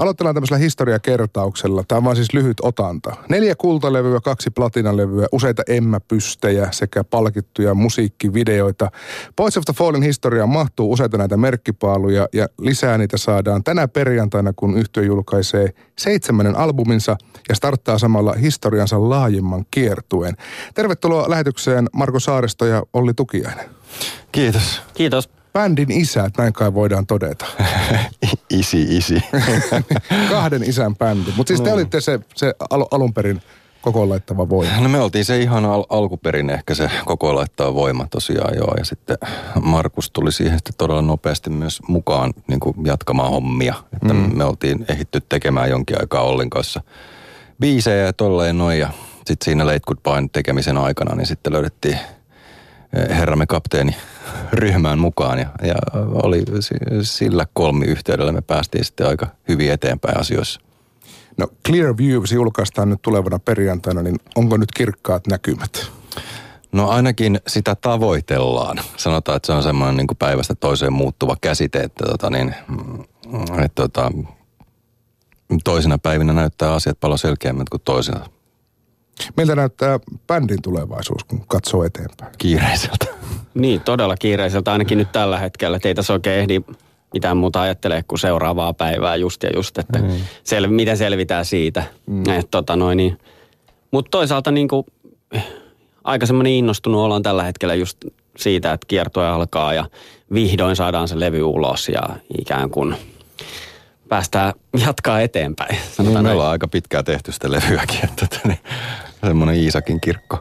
[0.00, 1.84] Aloitellaan tämmöisellä historiakertauksella.
[1.88, 3.16] Tämä on vaan siis lyhyt otanta.
[3.28, 8.90] Neljä kultalevyä, kaksi platinalevyä, useita emmäpystejä sekä palkittuja musiikkivideoita.
[9.36, 14.52] Boys of the Fallen historiaan mahtuu useita näitä merkkipaaluja ja lisää niitä saadaan tänä perjantaina,
[14.56, 15.68] kun yhtiö julkaisee
[15.98, 17.16] seitsemännen albuminsa
[17.48, 20.36] ja starttaa samalla historiansa laajemman kiertueen.
[20.74, 23.70] Tervetuloa lähetykseen Marko Saaristo ja Olli Tukiainen.
[24.32, 24.82] Kiitos.
[24.94, 27.46] Kiitos bändin isät, näin kai voidaan todeta.
[28.50, 29.22] isi, isi.
[30.30, 31.32] Kahden isän bändi.
[31.36, 31.74] Mutta siis te no.
[31.74, 33.42] olitte se, se al- alun perin
[33.82, 34.80] koko laittava voima.
[34.80, 38.74] No me oltiin se ihan al- alkuperin ehkä se koko laittava voima tosiaan joo.
[38.78, 39.18] Ja sitten
[39.62, 43.74] Markus tuli siihen sitten todella nopeasti myös mukaan niin kuin jatkamaan hommia.
[43.92, 44.36] Että mm.
[44.36, 46.80] me oltiin ehitty tekemään jonkin aikaa Ollin kanssa
[47.60, 48.78] biisejä ja tolleen noin.
[48.78, 51.98] Ja sitten siinä Late Goodbye tekemisen aikana niin sitten löydettiin
[52.92, 53.96] herramme kapteeni
[54.52, 55.74] ryhmään mukaan ja, ja
[56.22, 56.44] oli
[57.02, 60.60] sillä kolmiyhteydellä me päästiin sitten aika hyvin eteenpäin asioissa.
[61.36, 65.90] No Clear Views julkaistaan nyt tulevana perjantaina, niin onko nyt kirkkaat näkymät?
[66.72, 68.80] No ainakin sitä tavoitellaan.
[68.96, 72.54] Sanotaan, että se on semmoinen niin kuin päivästä toiseen muuttuva käsite, että tota niin,
[73.64, 74.12] että tota,
[75.64, 78.26] toisina päivinä näyttää asiat paljon selkeämmät kuin toisina.
[79.36, 82.32] Miltä näyttää bändin tulevaisuus, kun katsoo eteenpäin?
[82.38, 83.06] Kiireiseltä.
[83.54, 85.78] Niin, todella kiireiseltä ainakin nyt tällä hetkellä.
[85.78, 86.60] Teitä se oikein ehdi
[87.14, 90.08] mitään muuta ajattelee kuin seuraavaa päivää just ja just, että mm.
[90.44, 91.82] sel, miten selvitään siitä.
[92.06, 92.22] Mm.
[92.50, 93.18] tota niin.
[93.90, 94.86] Mutta toisaalta niin kuin,
[96.04, 98.04] aika semmoinen innostunut ollaan tällä hetkellä just
[98.36, 99.84] siitä, että kiertoja alkaa ja
[100.34, 102.02] vihdoin saadaan se levy ulos ja
[102.38, 102.96] ikään kuin
[104.08, 104.52] päästään
[104.86, 105.76] jatkaa eteenpäin.
[105.98, 108.58] Niin, me ollaan aika pitkään tehty sitä levyäkin, että niin,
[109.26, 110.38] semmoinen Iisakin kirkko.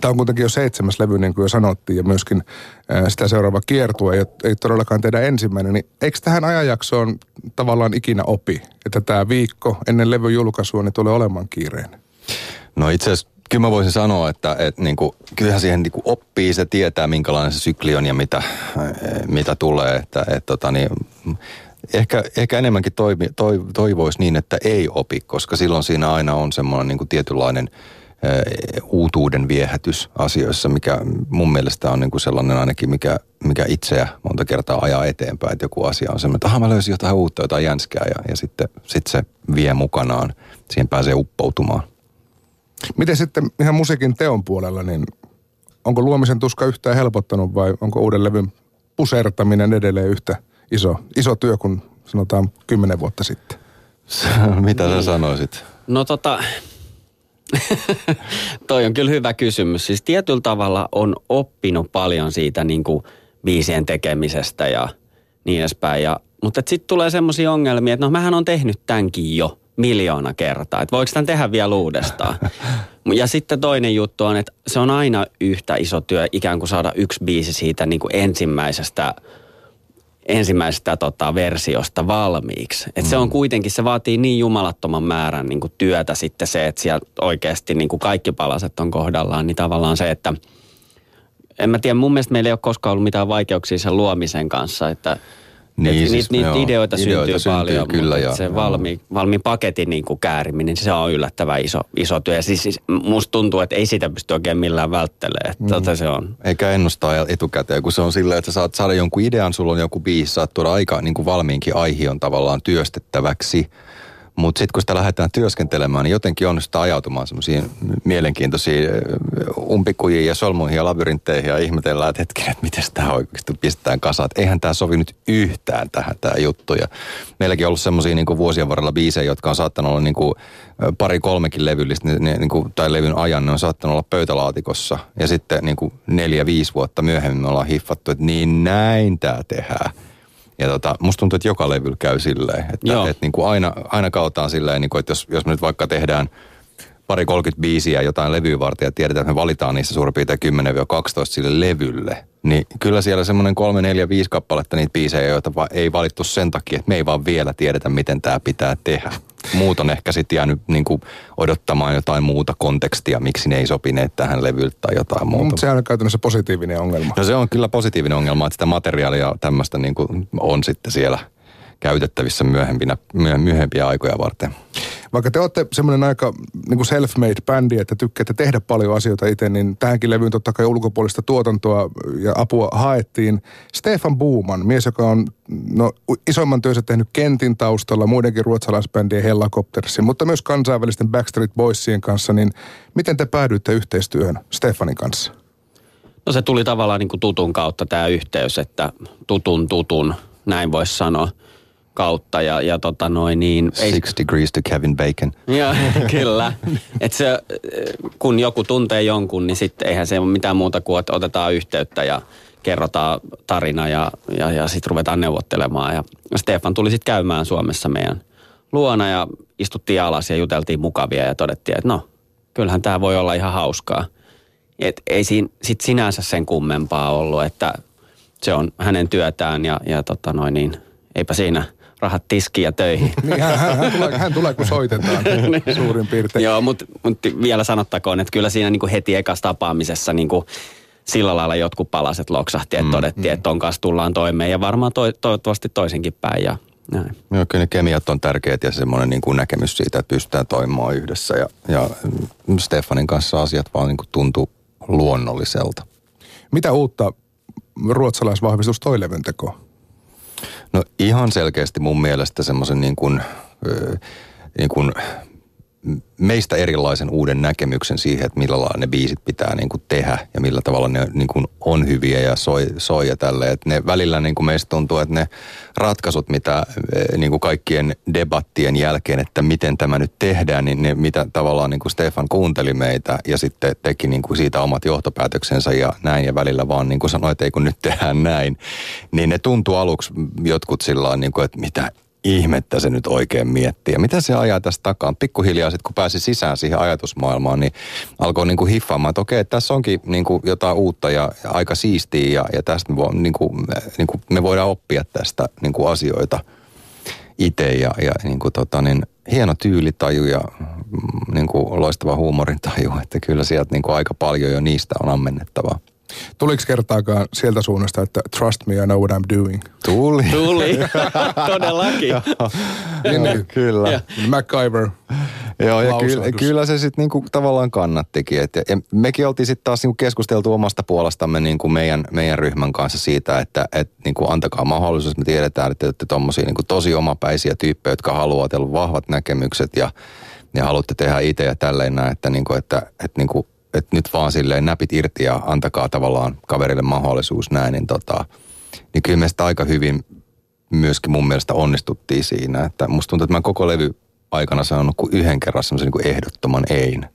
[0.00, 2.42] Tämä on kuitenkin jo seitsemäs levy, niin kuin jo sanottiin, ja myöskin
[3.08, 5.72] sitä seuraava kiertue ei, ei todellakaan tehdä ensimmäinen.
[5.72, 7.18] Niin eikö tähän ajanjaksoon
[7.56, 12.00] tavallaan ikinä opi, että tämä viikko ennen levyn julkaisua niin tulee olemaan kiireinen?
[12.76, 16.02] No itse asiassa kyllä mä voisin sanoa, että, että niin kuin, kyllähän siihen niin kuin
[16.04, 18.42] oppii, se tietää minkälainen se sykli on ja mitä,
[19.28, 19.96] mitä tulee.
[19.96, 20.88] Että, että, tota, niin,
[21.92, 26.52] ehkä, ehkä enemmänkin toivoisi toi, toivoisi niin, että ei opi, koska silloin siinä aina on
[26.52, 27.70] semmoinen niin kuin tietynlainen–
[28.82, 34.44] uutuuden viehätys asioissa, mikä mun mielestä on niin kuin sellainen ainakin, mikä, mikä itseä monta
[34.44, 38.04] kertaa ajaa eteenpäin, että joku asia on semmoinen, että mä löysin jotain uutta, jotain jänskää
[38.08, 39.22] ja, ja sitten sit se
[39.54, 40.34] vie mukanaan,
[40.70, 41.82] siihen pääsee uppoutumaan.
[42.96, 45.04] Miten sitten ihan musiikin teon puolella, niin
[45.84, 48.52] onko luomisen tuska yhtään helpottanut vai onko uuden levyn
[48.96, 50.36] pusertaminen edelleen yhtä
[50.70, 53.58] iso, iso työ kuin sanotaan kymmenen vuotta sitten?
[54.60, 55.64] Mitä sä sanoisit?
[55.86, 56.38] No tota,
[58.68, 59.86] Toi on kyllä hyvä kysymys.
[59.86, 63.02] Siis tietyllä tavalla on oppinut paljon siitä niin kuin
[63.44, 64.88] biisien tekemisestä ja
[65.44, 66.02] niin edespäin.
[66.02, 70.82] Ja, mutta sitten tulee semmoisia ongelmia, että no mähän on tehnyt tämänkin jo miljoona kertaa.
[70.82, 72.38] Että voiko tämän tehdä vielä uudestaan?
[73.14, 76.92] Ja sitten toinen juttu on, että se on aina yhtä iso työ ikään kuin saada
[76.94, 79.14] yksi biisi siitä niin kuin ensimmäisestä–
[80.28, 82.90] ensimmäisestä tota, versiosta valmiiksi.
[82.96, 83.08] Et mm.
[83.08, 87.00] Se on kuitenkin, se vaatii niin jumalattoman määrän niin kuin työtä sitten se, että siellä
[87.20, 90.34] oikeasti niin kuin kaikki palaset on kohdallaan, niin tavallaan se, että
[91.58, 94.88] en mä tiedä, mun mielestä meillä ei ole koskaan ollut mitään vaikeuksia sen luomisen kanssa,
[94.88, 95.16] että
[95.76, 99.42] niin, siis niitä, niitä ideoita, ideoita syntyy, syntyy paljon, kyllä, mutta ja, se valmi, valmiin
[99.42, 102.34] paketin niin kuin kääriminen, se on yllättävän iso, iso työ.
[102.34, 105.54] Ja siis, siis musta tuntuu, että ei sitä pysty oikein millään välttelemään.
[105.58, 105.66] Mm.
[105.66, 106.36] Tota se on.
[106.44, 110.00] Eikä ennustaa etukäteen, kun se on silleen, että saat saada jonkun idean, sulla on joku
[110.00, 113.66] biisi, saat tuoda aika niin kuin valmiinkin aihion tavallaan työstettäväksi–
[114.36, 117.70] mutta sitten kun sitä lähdetään työskentelemään, niin jotenkin onnistuu ajautumaan semmoisiin
[118.04, 118.88] mielenkiintoisiin
[119.58, 124.28] umpikujiin ja solmuihin ja labyrintteihin ja ihmetellään, että hetken, että miten tämä oikeasti pistetään kasaan.
[124.36, 126.74] Eihän tämä sovi nyt yhtään tähän tämä juttu.
[126.74, 126.88] Ja
[127.40, 130.34] meilläkin on ollut semmoisia niin vuosien varrella biisejä, jotka on saattanut olla niin kuin
[130.98, 134.98] pari kolmekin levyllistä, ne, niin kuin, tai levyn ajan, ne on saattanut olla pöytälaatikossa.
[135.18, 139.40] Ja sitten niin kuin neljä, viisi vuotta myöhemmin me ollaan hiffattu, että niin näin tämä
[139.48, 139.90] tehdään.
[140.58, 144.10] Ja tota, musta tuntuu, että joka levyllä käy silleen, että, että niin kuin aina, aina
[144.10, 146.28] kautaan silleen, niin kuin, että jos, jos me nyt vaikka tehdään
[147.06, 151.24] pari 30 biisiä jotain levyä varten ja tiedetään, että me valitaan niistä suurin piirtein 10-12
[151.24, 156.24] sille levylle, niin kyllä siellä semmoinen 3, 4, 5 kappaletta niitä biisejä, joita ei valittu
[156.24, 159.12] sen takia, että me ei vaan vielä tiedetä, miten tämä pitää tehdä.
[159.54, 161.00] Muut on ehkä sitten jäänyt niin kuin
[161.36, 165.44] odottamaan jotain muuta kontekstia, miksi ne ei sopineet tähän levyltä tai jotain muuta.
[165.44, 167.14] Mutta se on käytännössä positiivinen ongelma.
[167.16, 171.18] No se on kyllä positiivinen ongelma, että sitä materiaalia tämmöistä niin kuin on sitten siellä
[171.80, 172.96] käytettävissä myöhempinä,
[173.38, 174.54] myöhempiä aikoja varten.
[175.12, 176.32] Vaikka te olette semmoinen aika
[176.68, 180.66] niin kuin self-made bändi, että tykkäätte tehdä paljon asioita itse, niin tähänkin levyyn totta kai
[180.66, 183.42] ulkopuolista tuotantoa ja apua haettiin.
[183.74, 185.26] Stefan Buuman, mies, joka on
[185.74, 185.92] no,
[186.26, 192.50] isoimman työnsä tehnyt Kentin taustalla, muidenkin ruotsalaisbändien Hellacoptersin, mutta myös kansainvälisten Backstreet Boysien kanssa, niin
[192.94, 195.32] miten te päädyitte yhteistyöhön Stefanin kanssa?
[196.26, 198.92] No se tuli tavallaan niin kuin tutun kautta tämä yhteys, että
[199.26, 200.14] tutun tutun,
[200.46, 201.28] näin voisi sanoa
[201.96, 203.72] kautta ja, ja tota noin niin...
[203.80, 203.92] Ei...
[203.92, 205.32] Six degrees to Kevin Bacon.
[205.46, 205.76] Ja,
[206.10, 206.52] kyllä.
[207.00, 207.38] Et se,
[208.18, 212.04] kun joku tuntee jonkun, niin sitten eihän se ole mitään muuta kuin, että otetaan yhteyttä
[212.04, 212.22] ja
[212.62, 215.94] kerrotaan tarina ja, ja, ja sitten ruvetaan neuvottelemaan.
[215.94, 216.04] Ja
[216.36, 218.20] Stefan tuli sitten käymään Suomessa meidän
[218.72, 219.26] luona ja
[219.58, 222.08] istuttiin alas ja juteltiin mukavia ja todettiin, että no,
[222.54, 224.04] kyllähän tämä voi olla ihan hauskaa.
[224.78, 227.72] Et ei siinä sit sinänsä sen kummempaa ollut, että
[228.42, 230.76] se on hänen työtään ja, ja tota noin niin,
[231.14, 231.64] eipä siinä
[232.00, 233.12] rahat tiskiin ja töihin.
[233.22, 235.24] niin, hän, hän, hän, tulee, hän tulee, kun soitetaan
[235.64, 235.74] niin.
[235.74, 236.44] suurin piirtein.
[236.44, 240.46] Joo, mutta mut vielä sanottakoon, että kyllä siinä niinku heti ekassa tapaamisessa niinku
[241.04, 243.32] sillä lailla jotkut palaset loksahti, että mm, todettiin, mm.
[243.32, 246.56] että ton kanssa tullaan toimeen ja varmaan to, toivottavasti toisenkin päin ja
[246.92, 247.16] näin.
[247.30, 250.94] Joo, kyllä ne kemiat on tärkeät ja semmoinen niin kuin näkemys siitä, että pystytään toimimaan
[250.94, 251.90] yhdessä ja, ja
[252.58, 254.50] Stefanin kanssa asiat vaan niin kuin tuntuu
[254.88, 255.86] luonnolliselta.
[256.52, 257.12] Mitä uutta
[257.88, 259.65] ruotsalaisvahvistus toi levyn tekoon?
[260.72, 263.22] No ihan selkeästi mun mielestä semmoisen niin kuin,
[264.58, 264.92] niin kuin
[266.18, 270.40] meistä erilaisen uuden näkemyksen siihen, että millä lailla ne biisit pitää niin kuin tehdä ja
[270.40, 273.52] millä tavalla ne niin kuin on hyviä ja soi, soi ja tälleen.
[273.52, 275.28] Että ne välillä niin kuin meistä tuntuu, että ne
[275.76, 276.66] ratkaisut, mitä
[276.96, 281.70] eh, niin kuin kaikkien debattien jälkeen, että miten tämä nyt tehdään, niin ne, mitä tavallaan
[281.70, 286.24] niin kuin Stefan kuunteli meitä ja sitten teki niin kuin siitä omat johtopäätöksensä ja näin
[286.24, 288.58] ja välillä vaan niin kuin sanoi, että ei kun nyt tehdään näin,
[289.12, 290.12] niin ne tuntuu aluksi
[290.44, 291.92] jotkut sillä niin kuin, että mitä
[292.26, 293.94] ihmettä se nyt oikein miettii.
[293.94, 295.16] Ja mitä se ajaa tästä takaan?
[295.16, 297.72] Pikkuhiljaa sitten kun pääsi sisään siihen ajatusmaailmaan, niin
[298.18, 302.32] alkoi niin kuin hiffaamaan, että okei, tässä onkin niin kuin jotain uutta ja, aika siistiä
[302.32, 303.66] ja, ja tästä me, vo, niin kuin,
[303.98, 306.40] niin kuin me voidaan oppia tästä niin kuin asioita
[307.38, 312.92] itse ja, ja niin kuin tota, niin, hieno tyylitaju ja mm, niin kuin loistava huumorintaju,
[313.02, 315.78] että kyllä sieltä niin kuin aika paljon jo niistä on ammennettavaa.
[316.38, 319.62] Tuliko kertaakaan sieltä suunnasta, että trust me, I know what I'm doing?
[319.84, 320.24] Tuli.
[320.24, 320.78] Tuli,
[321.52, 322.14] todellakin.
[323.04, 323.90] niin, niin, kyllä.
[323.90, 324.00] Ja.
[324.28, 324.88] MacGyver.
[325.58, 328.40] Joo, ja kyllä, kyllä se sitten niinku tavallaan kannattikin.
[328.40, 332.98] Et, ja mekin oltiin sitten taas niinku keskusteltu omasta puolestamme niinku meidän, meidän ryhmän kanssa
[332.98, 335.16] siitä, että et niinku antakaa mahdollisuus.
[335.16, 339.76] Me tiedetään, että te olette tommosia niinku tosi omapäisiä tyyppejä, jotka haluaa, teillä vahvat näkemykset
[339.76, 339.90] ja,
[340.54, 343.46] ja haluatte tehdä itse ja tälleen näin, että, niinku, että, että niinku,
[343.78, 348.24] että nyt vaan silleen näpit irti ja antakaa tavallaan kaverille mahdollisuus näin, niin, tota,
[348.94, 350.04] niin kyllä me aika hyvin
[350.70, 352.64] myöskin mun mielestä onnistuttiin siinä.
[352.64, 353.94] Että musta tuntuu, että mä koko levy
[354.30, 357.10] aikana sanonut kuin yhden kerran semmoisen niin ehdottoman ein.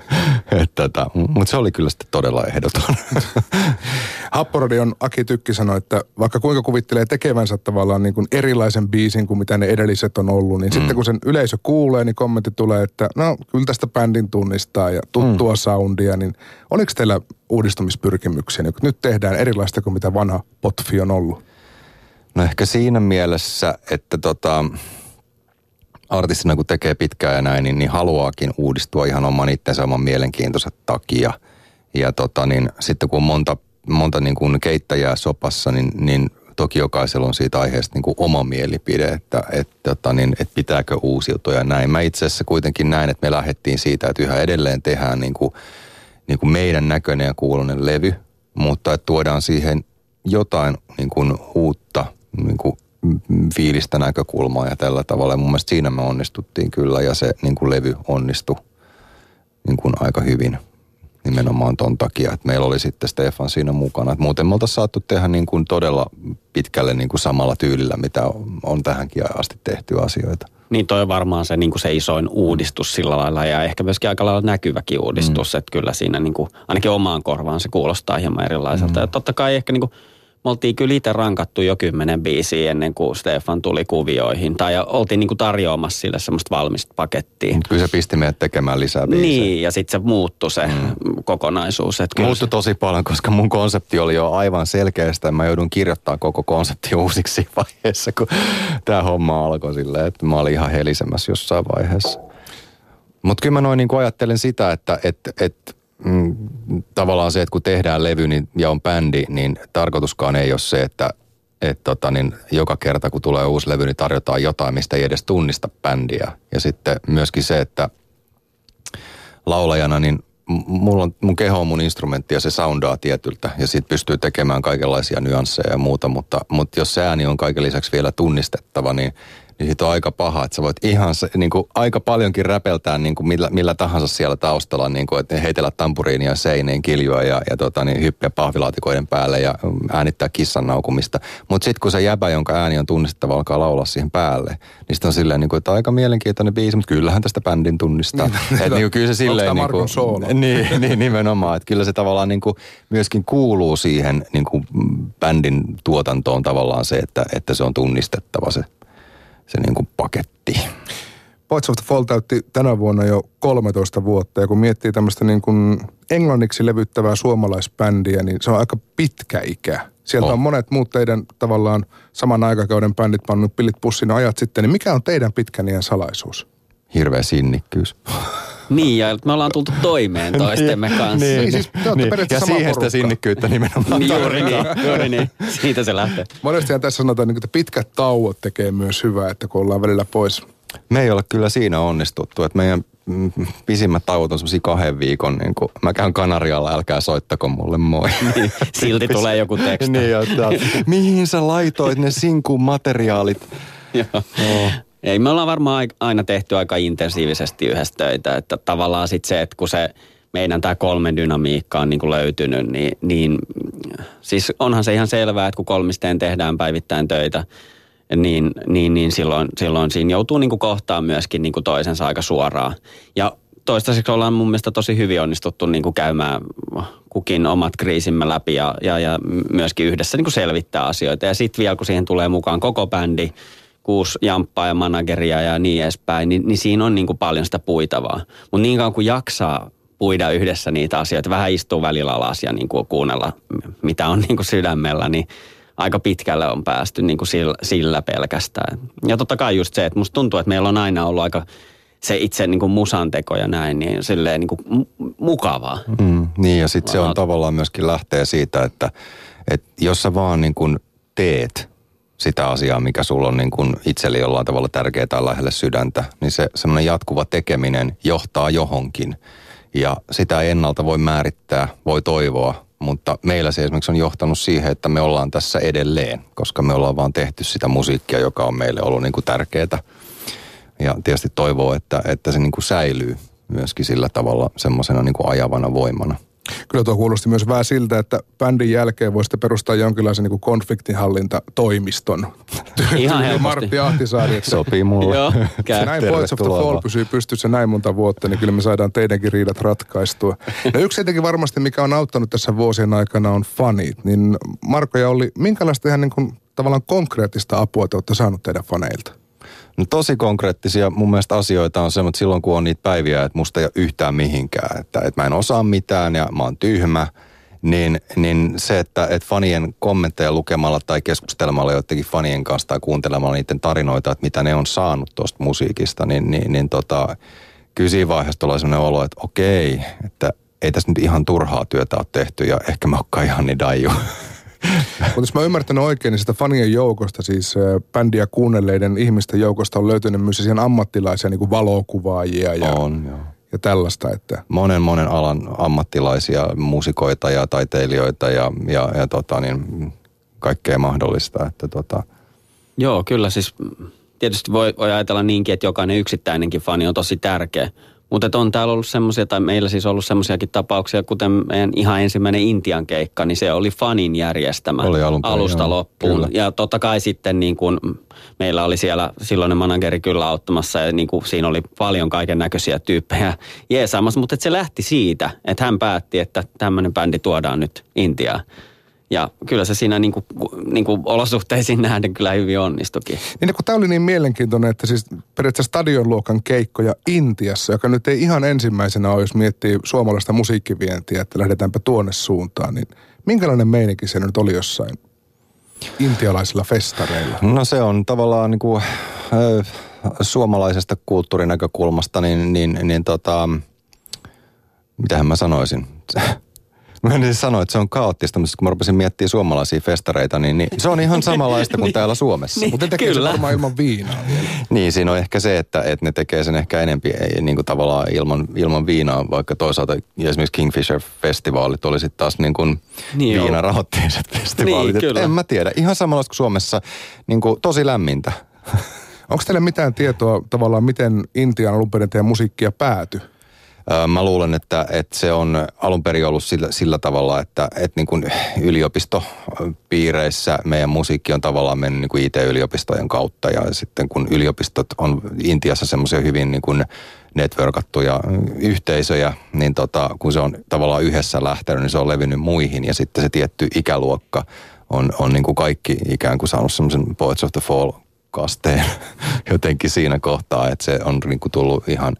[0.74, 2.94] tota, Mutta se oli kyllä sitten todella ehdoton.
[4.32, 9.38] Happoradion Aki Tykki sanoi, että vaikka kuinka kuvittelee tekevänsä tavallaan niin kuin erilaisen biisin kuin
[9.38, 10.74] mitä ne edelliset on ollut, niin mm.
[10.74, 15.00] sitten kun sen yleisö kuulee, niin kommentti tulee, että no kyllä tästä bändin tunnistaa ja
[15.12, 15.56] tuttua mm.
[15.56, 16.32] soundia, niin
[16.70, 21.44] oliko teillä uudistumispyrkimyksiä, niin nyt tehdään erilaista kuin mitä vanha potfi on ollut?
[22.34, 24.64] No ehkä siinä mielessä, että tota,
[26.12, 30.70] artistina kun tekee pitkään ja näin, niin, niin haluaakin uudistua ihan oman itsensä oman mielenkiintonsa
[30.86, 31.32] takia.
[31.94, 33.56] Ja tota, niin, sitten kun on monta,
[33.88, 38.44] monta niin kuin keittäjää sopassa, niin, niin toki jokaisella on siitä aiheesta niin kuin oma
[38.44, 41.90] mielipide, että et, tota, niin, et pitääkö uusiutua ja näin.
[41.90, 45.52] Mä itse asiassa kuitenkin näin, että me lähdettiin siitä, että yhä edelleen tehdään niin kuin,
[46.28, 48.14] niin kuin meidän näköinen ja kuulonen levy,
[48.54, 49.84] mutta että tuodaan siihen
[50.24, 52.06] jotain niin kuin uutta
[52.44, 52.76] niin kuin
[53.56, 55.32] fiilistä näkökulmaa ja tällä tavalla.
[55.32, 58.56] Ja mun mielestä siinä me onnistuttiin kyllä ja se niin kuin levy onnistui
[59.66, 60.58] niin kuin aika hyvin
[61.24, 64.12] nimenomaan ton takia, että meillä oli sitten Stefan siinä mukana.
[64.12, 66.06] Että muuten me oltaisiin saattu tehdä niin kuin todella
[66.52, 68.22] pitkälle niin kuin samalla tyylillä, mitä
[68.62, 70.46] on tähänkin asti tehty asioita.
[70.70, 74.10] Niin toi on varmaan se, niin kuin se isoin uudistus sillä lailla ja ehkä myöskin
[74.10, 75.58] aika lailla näkyväkin uudistus, mm.
[75.58, 79.00] että kyllä siinä niin kuin, ainakin omaan korvaan se kuulostaa hieman erilaiselta.
[79.00, 79.02] Mm.
[79.02, 79.92] Ja totta kai ehkä niin kuin,
[80.44, 84.56] me oltiin kyllä itse rankattu jo kymmenen biisiä ennen kuin Stefan tuli kuvioihin.
[84.56, 87.58] Tai oltiin niin kuin tarjoamassa sille semmoista valmista pakettia.
[87.68, 89.44] Kyllä se pisti meidät tekemään lisää biisejä.
[89.44, 90.94] Niin, ja sitten se muuttui se mm.
[91.24, 91.98] kokonaisuus.
[92.18, 92.46] Muuttui se...
[92.46, 95.32] tosi paljon, koska mun konsepti oli jo aivan selkeästä.
[95.32, 98.26] Mä joudun kirjoittamaan koko konsepti uusiksi vaiheessa, kun
[98.84, 102.20] tämä homma alkoi silleen, että mä olin ihan helisemässä jossain vaiheessa.
[103.22, 106.36] Mutta kyllä mä noin niin ajattelen sitä, että et, et, mm,
[106.94, 110.82] tavallaan se, että kun tehdään levy niin, ja on bändi, niin tarkoituskaan ei ole se,
[110.82, 111.10] että,
[111.62, 115.22] että tota, niin joka kerta kun tulee uusi levy, niin tarjotaan jotain, mistä ei edes
[115.22, 116.32] tunnista bändiä.
[116.54, 117.88] Ja sitten myöskin se, että
[119.46, 120.24] laulajana, niin
[120.66, 124.62] mulla on, mun keho on mun instrumentti ja se soundaa tietyltä ja sit pystyy tekemään
[124.62, 129.12] kaikenlaisia nyansseja ja muuta, mutta, mutta jos se ääni on kaiken lisäksi vielä tunnistettava, niin
[129.58, 132.98] niin siitä on aika paha, että sä voit ihan se, niin kuin, aika paljonkin räpeltää
[132.98, 137.42] niin kuin millä, millä tahansa siellä taustalla, niin kuin, että heitellä tampuriinia seineen, kiljua ja,
[137.50, 139.54] ja tota, niin, hyppiä pahvilaatikoiden päälle ja
[139.92, 141.20] äänittää kissan naukumista.
[141.48, 144.50] Mutta sitten kun se jäbä, jonka ääni on tunnistettava, alkaa laulaa siihen päälle,
[144.88, 148.30] niin sitten on silleen, niin kuin, että aika mielenkiintoinen biisi, mutta kyllähän tästä bändin tunnistaa.
[148.50, 149.54] Niin, että niin, kyllä se silleen...
[149.54, 149.88] Niin kuin,
[150.40, 152.56] niin, niin, nimenomaan, että kyllä se tavallaan niin kuin,
[152.90, 154.66] myöskin kuuluu siihen niin kuin,
[155.20, 158.64] bändin tuotantoon tavallaan se, että, että se on tunnistettava se
[159.52, 160.60] se niin kuin paketti.
[161.48, 165.40] Points of the Fall täytti tänä vuonna jo 13 vuotta ja kun miettii tämmöistä niin
[165.40, 165.80] kuin
[166.10, 169.90] englanniksi levyttävää suomalaisbändiä, niin se on aika pitkä ikä.
[170.04, 170.32] Sieltä oh.
[170.32, 174.94] on monet muut teidän tavallaan saman aikakauden bändit pannut pillit pussin ajat sitten, niin mikä
[174.94, 176.46] on teidän pitkän iän salaisuus?
[176.94, 177.96] Hirveä sinnikkyys.
[178.76, 181.26] Niin, ja me ollaan tultu toimeen toistemme niin, kanssa.
[181.26, 182.10] niin, niin, siis niin.
[182.30, 184.00] Ja siihen sitä sinnikkyyttä nimenomaan.
[184.00, 185.30] Niin, juuri niin, juuri niin.
[185.48, 186.24] Siitä se lähtee.
[186.42, 190.42] Monestihan tässä sanotaan, että pitkät tauot tekee myös hyvää, että kun ollaan välillä pois.
[190.88, 193.32] Me ei ole kyllä siinä onnistuttu, että meidän mm,
[193.66, 198.10] pisimmät tauot on semmoisia kahden viikon, niin kuin mä käyn Kanarialla, älkää soittako mulle moi.
[198.34, 199.90] Niin, silti tulee joku teksti.
[199.90, 200.48] niin, että,
[200.86, 203.48] mihin sä laitoit ne sinkun materiaalit?
[203.94, 204.70] Joo.
[205.02, 209.56] Ei, me ollaan varmaan aina tehty aika intensiivisesti yhdessä töitä, että tavallaan sitten se, että
[209.56, 209.90] kun se
[210.32, 213.38] meidän tämä kolmen dynamiikka on niin kuin löytynyt, niin, niin
[214.20, 217.44] siis onhan se ihan selvää, että kun kolmisteen tehdään päivittäin töitä,
[218.16, 222.22] niin, niin, niin silloin, silloin siinä joutuu niin kuin kohtaan myöskin niin kuin toisensa aika
[222.22, 222.74] suoraan.
[223.16, 226.40] Ja toistaiseksi ollaan mun mielestä tosi hyvin onnistuttu niin kuin käymään
[227.10, 229.18] kukin omat kriisimme läpi ja, ja, ja
[229.52, 231.26] myöskin yhdessä niin kuin selvittää asioita.
[231.26, 233.32] Ja sitten vielä kun siihen tulee mukaan koko bändi,
[233.82, 237.58] kuusi jamppaa ja manageria ja niin edespäin, niin, niin siinä on niin kuin paljon sitä
[237.58, 238.20] puitavaa.
[238.50, 242.68] Mutta niin kauan kuin jaksaa puida yhdessä niitä asioita, vähän istuu välillä alas ja niin
[242.68, 243.32] kuin kuunnella,
[243.82, 245.28] mitä on niin kuin sydämellä, niin
[245.76, 248.78] aika pitkälle on päästy niin kuin sillä, sillä pelkästään.
[249.06, 251.46] Ja totta kai just se, että musta tuntuu, että meillä on aina ollut aika
[252.02, 254.86] se itse niin kuin musanteko ja näin, niin silleen niin kuin
[255.18, 255.78] mukavaa.
[256.00, 258.90] Mm, niin ja sitten se on tavallaan myöskin lähtee siitä, että,
[259.50, 260.78] että jos sä vaan niin kuin
[261.14, 261.71] teet
[262.22, 266.48] sitä asiaa, mikä sulla on niin itselle jollain tavalla tärkeää tai lähelle sydäntä, niin se
[266.54, 269.16] semmoinen jatkuva tekeminen johtaa johonkin.
[269.74, 274.88] Ja sitä ennalta voi määrittää, voi toivoa, mutta meillä se esimerkiksi on johtanut siihen, että
[274.88, 279.02] me ollaan tässä edelleen, koska me ollaan vaan tehty sitä musiikkia, joka on meille ollut
[279.02, 279.78] niin kuin tärkeää.
[280.80, 283.16] Ja tietysti toivoo, että, että se niin kuin säilyy
[283.48, 286.14] myöskin sillä tavalla semmoisena niin ajavana voimana.
[286.68, 292.26] Kyllä tuo kuulosti myös vähän siltä, että bändin jälkeen voisitte perustaa jonkinlaisen niin konfliktinhallintatoimiston.
[292.96, 293.42] Ihan helposti.
[293.42, 294.36] Martti Ahtisaari.
[294.36, 295.16] Että Sopii mulle.
[295.16, 295.32] Joo,
[295.64, 295.86] käy.
[295.86, 299.32] Näin Points of the Fall pysyy pystyssä näin monta vuotta, niin kyllä me saadaan teidänkin
[299.32, 300.36] riidat ratkaistua.
[300.74, 304.04] No yksi tietenkin varmasti, mikä on auttanut tässä vuosien aikana on fanit.
[304.04, 308.64] Niin Marko ja Olli, minkälaista ihan niin kuin, tavallaan konkreettista apua te olette saanut teidän
[308.64, 309.21] faneilta?
[309.76, 313.38] No tosi konkreettisia mun mielestä asioita on se, että silloin kun on niitä päiviä, että
[313.38, 317.06] musta ei ole yhtään mihinkään, että, että mä en osaa mitään ja mä oon tyhmä,
[317.62, 323.34] niin, niin se, että, että fanien kommentteja lukemalla tai keskustelemalla joidenkin fanien kanssa tai kuuntelemalla
[323.34, 327.16] niiden tarinoita, että mitä ne on saanut tuosta musiikista, niin, niin, niin tota,
[327.74, 330.30] kyllä siinä vaiheessa tulee sellainen olo, että okei, että
[330.62, 333.90] ei tässä nyt ihan turhaa työtä ole tehty ja ehkä mä oon ihan niin daiju.
[335.00, 337.54] Mutta jos mä ymmärtänyt oikein, niin sitä fanien joukosta, siis
[337.92, 343.18] bändiä kuunnelleiden ihmisten joukosta on löytynyt myös ihan ammattilaisia niin kuin valokuvaajia ja, on, joo.
[343.52, 344.10] ja tällaista.
[344.10, 344.42] Että...
[344.48, 349.92] Monen monen alan ammattilaisia, musikoita ja taiteilijoita ja, ja, ja tota, niin,
[350.38, 351.46] kaikkea mahdollista.
[351.46, 352.02] Että tota...
[352.76, 353.54] Joo, kyllä siis
[354.18, 357.70] tietysti voi, voi ajatella niinkin, että jokainen yksittäinenkin fani on tosi tärkeä.
[358.12, 362.40] Mutta on täällä ollut semmoisia, tai meillä siis ollut semmoisiakin tapauksia, kuten meidän ihan ensimmäinen
[362.40, 366.14] Intian keikka, niin se oli fanin järjestämä oli alun alusta joo, loppuun.
[366.14, 366.28] Kyllä.
[366.32, 367.78] Ja totta kai sitten niin kuin,
[368.38, 372.78] meillä oli siellä silloinen manageri kyllä auttamassa ja niin kuin, siinä oli paljon kaiken näköisiä
[372.78, 373.34] tyyppejä
[373.70, 378.40] jeesaamassa, mutta se lähti siitä, että hän päätti, että tämmöinen bändi tuodaan nyt Intiaan.
[379.12, 380.24] Ja kyllä se siinä niin kuin,
[380.72, 383.18] niin kuin olosuhteisiin nähden kyllä hyvin onnistukin.
[383.40, 385.04] Niin kun tämä oli niin mielenkiintoinen, että siis
[385.34, 391.38] periaatteessa stadionluokan keikkoja Intiassa, joka nyt ei ihan ensimmäisenä ole, jos miettii suomalaista musiikkivientiä, että
[391.38, 392.86] lähdetäänpä tuonne suuntaan, niin
[393.26, 394.98] minkälainen meininki se nyt oli jossain
[395.98, 397.38] intialaisilla festareilla?
[397.42, 399.66] No se on tavallaan niin kuin, äh,
[400.20, 403.48] suomalaisesta kulttuurinäkökulmasta, niin, niin, niin tota,
[404.96, 405.86] mitähän mä sanoisin?
[407.02, 410.38] Mä en siis sanoa, että se on kaoottista, mutta kun mä rupesin miettimään suomalaisia festareita,
[410.38, 412.60] niin, niin se on ihan samanlaista kuin täällä Suomessa.
[412.60, 413.26] Niin, Mutta tekee kyllä.
[413.26, 414.48] se varmaan ilman viinaa vielä.
[414.70, 417.64] Niin, siinä on ehkä se, että, että ne tekee sen ehkä enempi ei, niin kuin
[417.64, 423.34] tavallaan ilman, ilman viinaa, vaikka toisaalta esimerkiksi Kingfisher-festivaalit oli sitten taas niin kuin Niin niin
[423.34, 423.44] joo.
[423.44, 424.94] viinarahoitteiset festivaalit.
[424.94, 425.20] Niin, kyllä.
[425.20, 425.70] en mä tiedä.
[425.76, 426.80] Ihan samanlaista kuin Suomessa,
[427.26, 428.32] niin kuin tosi lämmintä.
[429.30, 433.20] Onko teillä mitään tietoa tavallaan, miten Intian alun perin teidän musiikkia päätyi?
[434.08, 438.06] Mä luulen, että, että se on alun perin ollut sillä, sillä tavalla, että, että niin
[438.06, 438.24] kuin
[438.60, 443.50] yliopistopiireissä meidän musiikki on tavallaan mennyt niin kuin IT-yliopistojen kautta.
[443.50, 446.84] Ja sitten kun yliopistot on Intiassa semmoisia hyvin niin kuin
[447.34, 448.20] networkattuja
[448.56, 452.84] yhteisöjä, niin tota, kun se on tavallaan yhdessä lähtenyt, niin se on levinnyt muihin.
[452.84, 454.44] Ja sitten se tietty ikäluokka
[454.90, 457.92] on, on niin kuin kaikki ikään kuin saanut semmoisen Poets of the Fall
[458.30, 458.84] kasteen
[459.52, 462.16] jotenkin siinä kohtaa, että se on niin kuin tullut ihan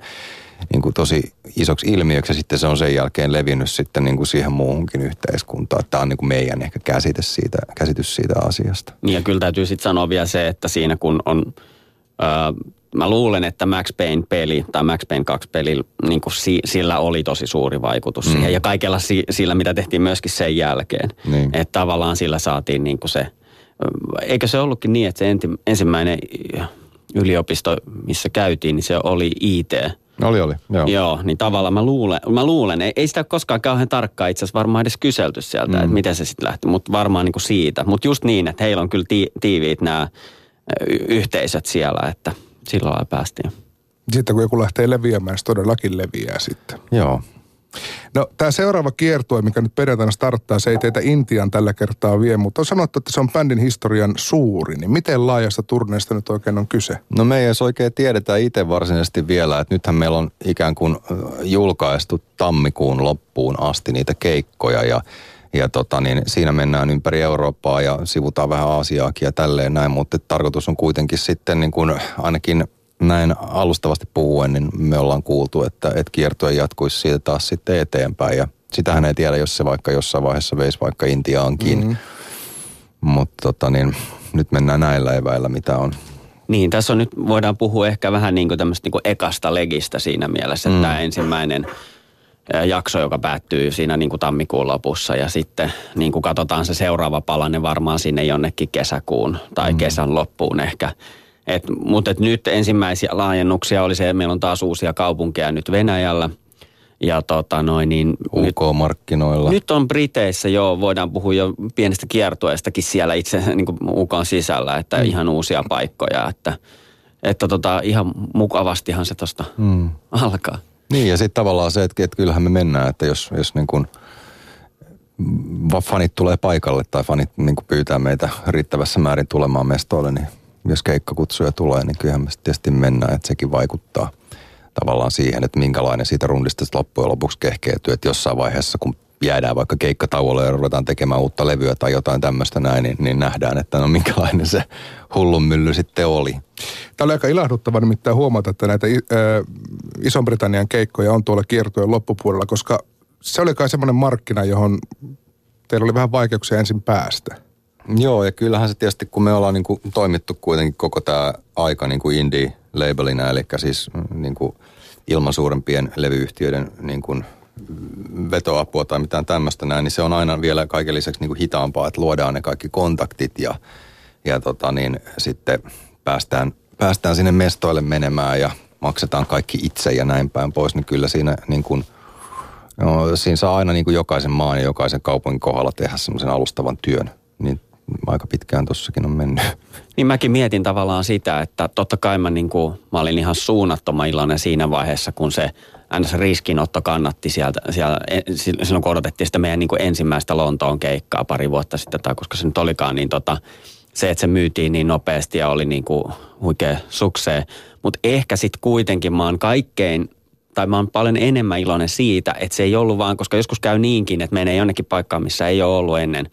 [0.72, 4.26] niin kuin tosi isoksi ilmiöksi ja sitten se on sen jälkeen levinnyt sitten niin kuin
[4.26, 5.84] siihen muuhunkin yhteiskuntaan.
[5.90, 8.92] Tämä on niin kuin meidän ehkä käsitys siitä, käsitys siitä asiasta.
[9.02, 11.54] Niin ja kyllä täytyy sitten sanoa vielä se, että siinä kun on,
[12.22, 12.28] öö,
[12.94, 16.98] mä luulen, että Max Payne peli tai Max Payne 2 peli, niin kuin si, sillä
[16.98, 18.32] oli tosi suuri vaikutus mm.
[18.32, 18.52] siihen.
[18.52, 21.10] Ja kaikella si, sillä, mitä tehtiin myöskin sen jälkeen.
[21.26, 21.50] Niin.
[21.52, 23.26] Että tavallaan sillä saatiin niin kuin se,
[24.22, 26.18] eikö se ollutkin niin, että se enti, ensimmäinen
[27.14, 27.76] yliopisto,
[28.06, 29.72] missä käytiin, niin se oli IT.
[30.22, 30.54] Oli, oli.
[30.70, 30.86] Joo.
[30.86, 34.44] Joo, niin tavallaan mä luulen, mä luulen ei, ei sitä ole koskaan kauhean tarkkaan itse
[34.44, 35.78] asiassa varmaan edes kyselty sieltä, mm.
[35.78, 37.84] että miten se sitten lähti, mutta varmaan niin kuin siitä.
[37.84, 40.08] Mutta just niin, että heillä on kyllä ti, tiiviit nämä
[40.86, 42.32] y- yhteisöt siellä, että
[42.68, 43.52] sillä lailla päästiin.
[44.12, 46.78] Sitten kun joku lähtee leviämään, se todellakin leviää sitten.
[46.92, 47.20] Joo.
[48.14, 52.36] No tämä seuraava kiertue, mikä nyt perjantaina starttaa, se ei teitä Intian tällä kertaa vie,
[52.36, 54.76] mutta on sanottu, että se on bändin historian suuri.
[54.76, 56.98] Niin miten laajasta turneesta nyt oikein on kyse?
[57.18, 60.96] No me ei edes oikein tiedetä itse varsinaisesti vielä, että nythän meillä on ikään kuin
[61.42, 65.00] julkaistu tammikuun loppuun asti niitä keikkoja ja
[65.54, 70.18] ja tota, niin siinä mennään ympäri Eurooppaa ja sivutaan vähän Aasiaakin ja tälleen näin, mutta
[70.18, 72.64] tarkoitus on kuitenkin sitten niin kuin ainakin
[73.02, 78.38] näin alustavasti puhuen, niin me ollaan kuultu, että, että kiertue jatkuisi siitä taas sitten eteenpäin
[78.38, 81.96] ja sitähän ei tiedä, jos se vaikka jossain vaiheessa veisi vaikka Intiaankin, mm-hmm.
[83.00, 83.96] mutta tota, niin,
[84.32, 85.92] nyt mennään näillä eväillä, mitä on
[86.48, 89.98] Niin, tässä on nyt, voidaan puhua ehkä vähän niin kuin tämmöistä niin kuin ekasta legistä
[89.98, 90.82] siinä mielessä, että Mm.
[90.82, 91.66] tämä ensimmäinen
[92.66, 97.20] jakso, joka päättyy siinä niin kuin tammikuun lopussa ja sitten niin kuin katsotaan se seuraava
[97.20, 99.78] palanen varmaan sinne jonnekin kesäkuun tai mm.
[99.78, 100.92] kesän loppuun ehkä.
[101.54, 105.70] Et, mutta et nyt ensimmäisiä laajennuksia oli se, että meillä on taas uusia kaupunkeja nyt
[105.70, 106.30] Venäjällä
[107.02, 109.50] ja tota noin niin nyt, UK-markkinoilla.
[109.50, 114.76] nyt on Briteissä jo, voidaan puhua jo pienestä kiertueestakin siellä itse niin kuin UKon sisällä,
[114.76, 115.04] että mm.
[115.04, 116.58] ihan uusia paikkoja, että,
[117.22, 119.90] että tota, ihan mukavastihan se tuosta mm.
[120.10, 120.58] alkaa.
[120.92, 123.86] Niin ja sitten tavallaan se, että, että kyllähän me mennään, että jos, jos niin kuin
[125.82, 130.26] fanit tulee paikalle tai fanit niin kuin pyytää meitä riittävässä määrin tulemaan mestoille, niin
[130.64, 134.10] jos keikkakutsuja tulee, niin kyllähän me tietysti mennään, että sekin vaikuttaa
[134.80, 139.76] tavallaan siihen, että minkälainen siitä rundista loppujen lopuksi kehkeytyy, että jossain vaiheessa, kun jäädään vaikka
[139.78, 143.88] keikkatauolle ja ruvetaan tekemään uutta levyä tai jotain tämmöistä näin, niin, niin nähdään, että no
[143.88, 144.62] minkälainen se
[145.14, 146.32] hullun mylly sitten oli.
[146.96, 149.44] Tämä oli aika ilahduttava nimittäin huomata, että näitä ö,
[150.02, 152.78] Ison-Britannian keikkoja on tuolla kiertueen loppupuolella, koska
[153.20, 154.78] se oli kai semmoinen markkina, johon
[155.68, 157.41] teillä oli vähän vaikeuksia ensin päästä.
[157.96, 161.88] Joo, ja kyllähän se tietysti, kun me ollaan niin kuin toimittu kuitenkin koko tämä aika
[161.88, 164.54] niin kuin indie-labelina, eli siis niin kuin
[165.06, 167.24] ilman suurempien levyyhtiöiden niin kuin
[168.30, 171.88] vetoapua tai mitään tämmöistä näin, niin se on aina vielä kaiken lisäksi niin kuin hitaampaa,
[171.88, 173.54] että luodaan ne kaikki kontaktit ja,
[174.24, 175.62] ja tota niin, sitten
[176.04, 181.08] päästään, päästään sinne mestoille menemään ja maksetaan kaikki itse ja näin päin pois, niin kyllä
[181.08, 181.84] siinä niin kuin,
[182.76, 186.78] no, siinä saa aina niin kuin jokaisen maan ja jokaisen kaupungin kohdalla tehdä semmoisen alustavan
[186.82, 187.60] työn, niin
[188.06, 189.44] aika pitkään tossakin on mennyt.
[189.96, 194.08] Niin mäkin mietin tavallaan sitä, että totta kai mä, niin kuin, mä olin ihan suunnattoman
[194.08, 195.50] iloinen siinä vaiheessa, kun se
[196.00, 196.14] ns.
[196.14, 201.24] riskinotto kannatti sieltä, siellä, e- silloin kun odotettiin sitä meidän niin kuin ensimmäistä Lontoon keikkaa
[201.24, 203.36] pari vuotta sitten, tai koska se nyt olikaan, niin tota,
[203.94, 206.04] se, että se myytiin niin nopeasti ja oli niin kuin
[206.40, 207.44] huikea suksee.
[207.82, 210.10] Mutta ehkä sitten kuitenkin mä oon kaikkein
[210.54, 213.78] tai mä oon paljon enemmän iloinen siitä, että se ei ollut vaan, koska joskus käy
[213.78, 216.30] niinkin, että menee jonnekin paikkaan, missä ei ole ollut ennen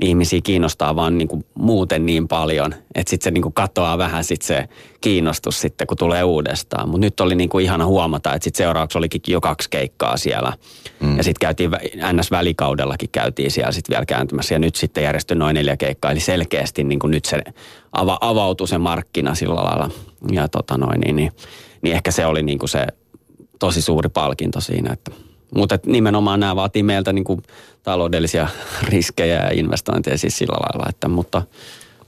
[0.00, 4.24] ihmisiä kiinnostaa vaan niin kuin muuten niin paljon, että sitten se niin kuin katoaa vähän
[4.24, 4.68] sit se
[5.00, 6.88] kiinnostus sitten, kun tulee uudestaan.
[6.88, 10.52] Mutta nyt oli niin kuin ihana huomata, että sitten seuraavaksi olikin jo kaksi keikkaa siellä.
[11.00, 11.16] Mm.
[11.16, 14.54] Ja sitten käytiin, vä- NS-välikaudellakin käytiin siellä sitten vielä kääntymässä.
[14.54, 16.10] Ja nyt sitten järjestyi noin neljä keikkaa.
[16.10, 17.42] Eli selkeästi niin kuin nyt se
[17.92, 19.90] ava, avautui se markkina sillä lailla.
[20.32, 21.32] Ja tota noin, niin, niin,
[21.82, 22.86] niin ehkä se oli niin kuin se
[23.58, 25.10] tosi suuri palkinto siinä, että
[25.54, 27.42] Mutta nimenomaan nämä vaatii meiltä niin kuin
[27.82, 28.48] taloudellisia
[28.92, 31.42] riskejä ja investointeja siis sillä lailla, että, mutta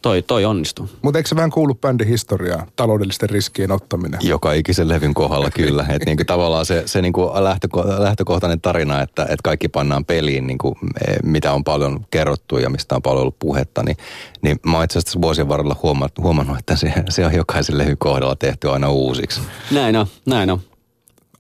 [0.02, 0.88] toi, toi onnistuu.
[1.02, 4.20] Mutta eikö se vähän kuulu bändin historiaa, taloudellisten riskien ottaminen?
[4.22, 5.86] Joka ikisen levyn kohdalla kyllä.
[5.88, 10.76] että niinku tavallaan se, se niinku lähtöko- lähtökohtainen tarina, että, että kaikki pannaan peliin, niinku,
[11.08, 13.96] e, mitä on paljon kerrottu ja mistä on paljon ollut puhetta, niin,
[14.42, 17.98] niin mä oon itse asiassa vuosien varrella huomannut, huomannut että se, se on jokaisen levyn
[17.98, 19.40] kohdalla tehty aina uusiksi.
[19.70, 20.60] Näin on, näin on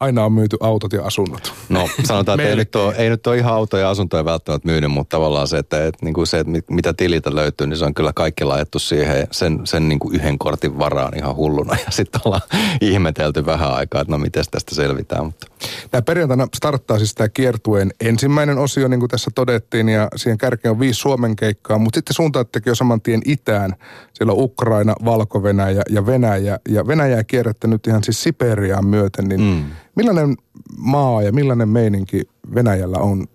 [0.02, 1.52] aina on myyty autot ja asunnot.
[1.68, 4.90] No sanotaan, että ei nyt, ole, ei nyt ole ihan autoja ja asuntoja välttämättä myynyt,
[4.90, 7.94] mutta tavallaan se, että, että niin kuin se, että mitä tililtä löytyy, niin se on
[7.94, 11.76] kyllä kaikki laitettu siihen sen, sen niin kuin yhden kortin varaan ihan hulluna.
[11.86, 12.42] Ja sitten ollaan
[12.80, 15.24] ihmetelty vähän aikaa, että no miten tästä selvitään.
[15.24, 15.46] Mutta.
[15.90, 20.72] Tämä perjantaina starttaa siis tämä kiertueen ensimmäinen osio, niin kuin tässä todettiin, ja siihen kärkeen
[20.72, 23.74] on viisi Suomen keikkaa, mutta sitten suuntaattekin jo saman tien itään.
[24.12, 29.40] Siellä on Ukraina, Valko-Venäjä ja Venäjä, ja Venäjää kierrätte nyt ihan siis Siperiaan myöten, niin
[29.40, 29.64] mm
[29.96, 30.36] Millainen
[30.76, 32.22] maa ja millainen meininki
[32.54, 33.26] Venäjällä on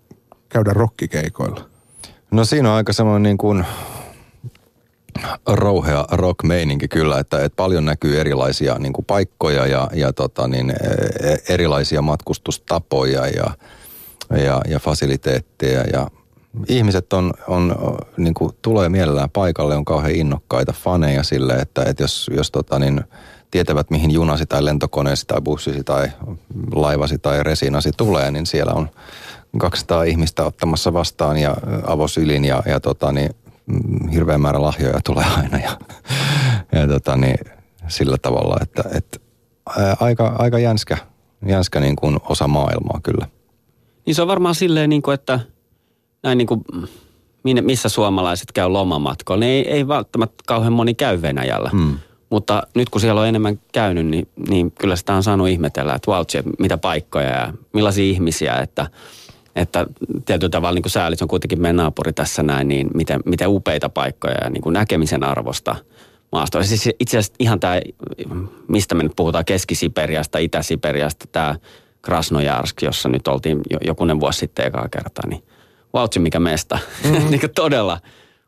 [0.48, 1.68] käydä rockikeikoilla?
[2.30, 3.64] No siinä on aika semmoinen niin kuin
[5.46, 10.70] rouhea rock-meininki kyllä, että, että paljon näkyy erilaisia niin kuin paikkoja ja, ja tota, niin,
[10.70, 13.50] e, erilaisia matkustustapoja ja,
[14.44, 16.10] ja, ja fasiliteetteja ja
[16.68, 17.76] ihmiset on, on
[18.16, 22.78] niin kuin, tulee mielellään paikalle, on kauhean innokkaita faneja sille, että, että jos, jos tota,
[22.78, 23.04] niin,
[23.50, 26.08] tietävät, mihin junasi tai lentokoneesi tai bussisi tai
[26.74, 28.88] laivasi tai resinasi tulee, niin siellä on
[29.58, 31.56] 200 ihmistä ottamassa vastaan ja
[31.86, 33.30] avosylin ja, ja tota, niin,
[33.66, 35.78] mm, hirveän määrä lahjoja tulee aina ja,
[36.72, 37.38] ja tota, niin,
[37.88, 39.18] sillä tavalla, että, että
[40.00, 40.96] aika, aika jänskä,
[41.46, 43.26] jänskä niin kuin osa maailmaa kyllä.
[44.06, 45.40] Niin se on varmaan silleen, niin kuin, että
[46.22, 46.64] näin niin kuin,
[47.62, 51.70] missä suomalaiset käy lomamatkoilla, niin ei, ei välttämättä kauhean moni käy Venäjällä.
[51.72, 51.98] Hmm.
[52.30, 56.10] Mutta nyt kun siellä on enemmän käynyt, niin, niin kyllä sitä on saanut ihmetellä, että
[56.10, 56.22] wow,
[56.58, 58.86] mitä paikkoja ja millaisia ihmisiä, että,
[59.56, 59.86] että
[60.24, 63.88] tietyllä tavalla niin kuin säälit on kuitenkin meidän naapuri tässä näin, niin miten, miten upeita
[63.88, 65.76] paikkoja ja niin kuin näkemisen arvosta
[66.32, 66.62] maastoa.
[66.62, 67.80] Siis itse asiassa ihan tämä,
[68.68, 71.54] mistä me nyt puhutaan, Keski-Siperiasta, Itä-Siperiasta, tämä
[72.02, 75.42] Krasnojarsk, jossa nyt oltiin jokunen vuosi sitten ekaa kertaa, niin
[75.92, 76.78] vautsi mikä mesta.
[77.04, 77.30] Mm-hmm.
[77.30, 78.00] niin todella